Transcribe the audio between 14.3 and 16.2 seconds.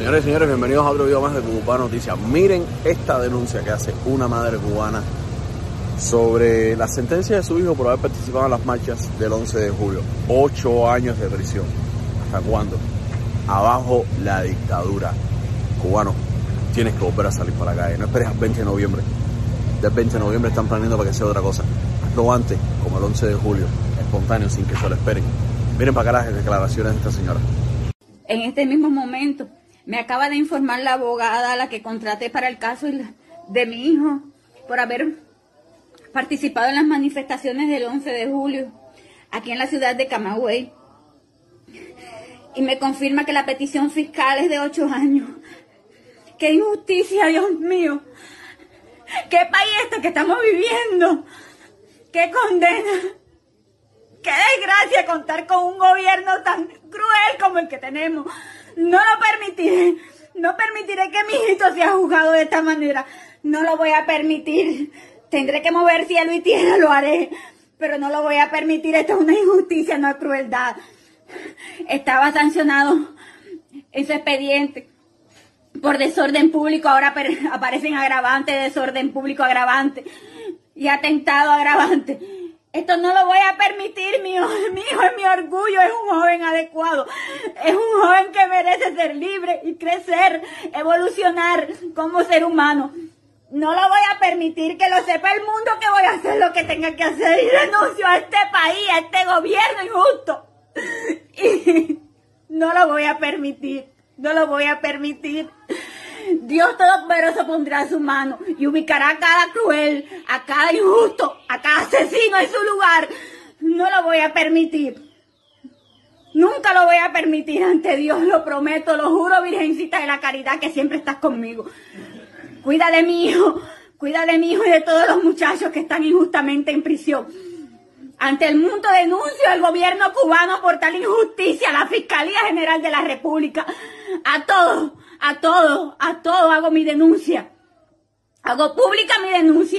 dictadura. Cubano,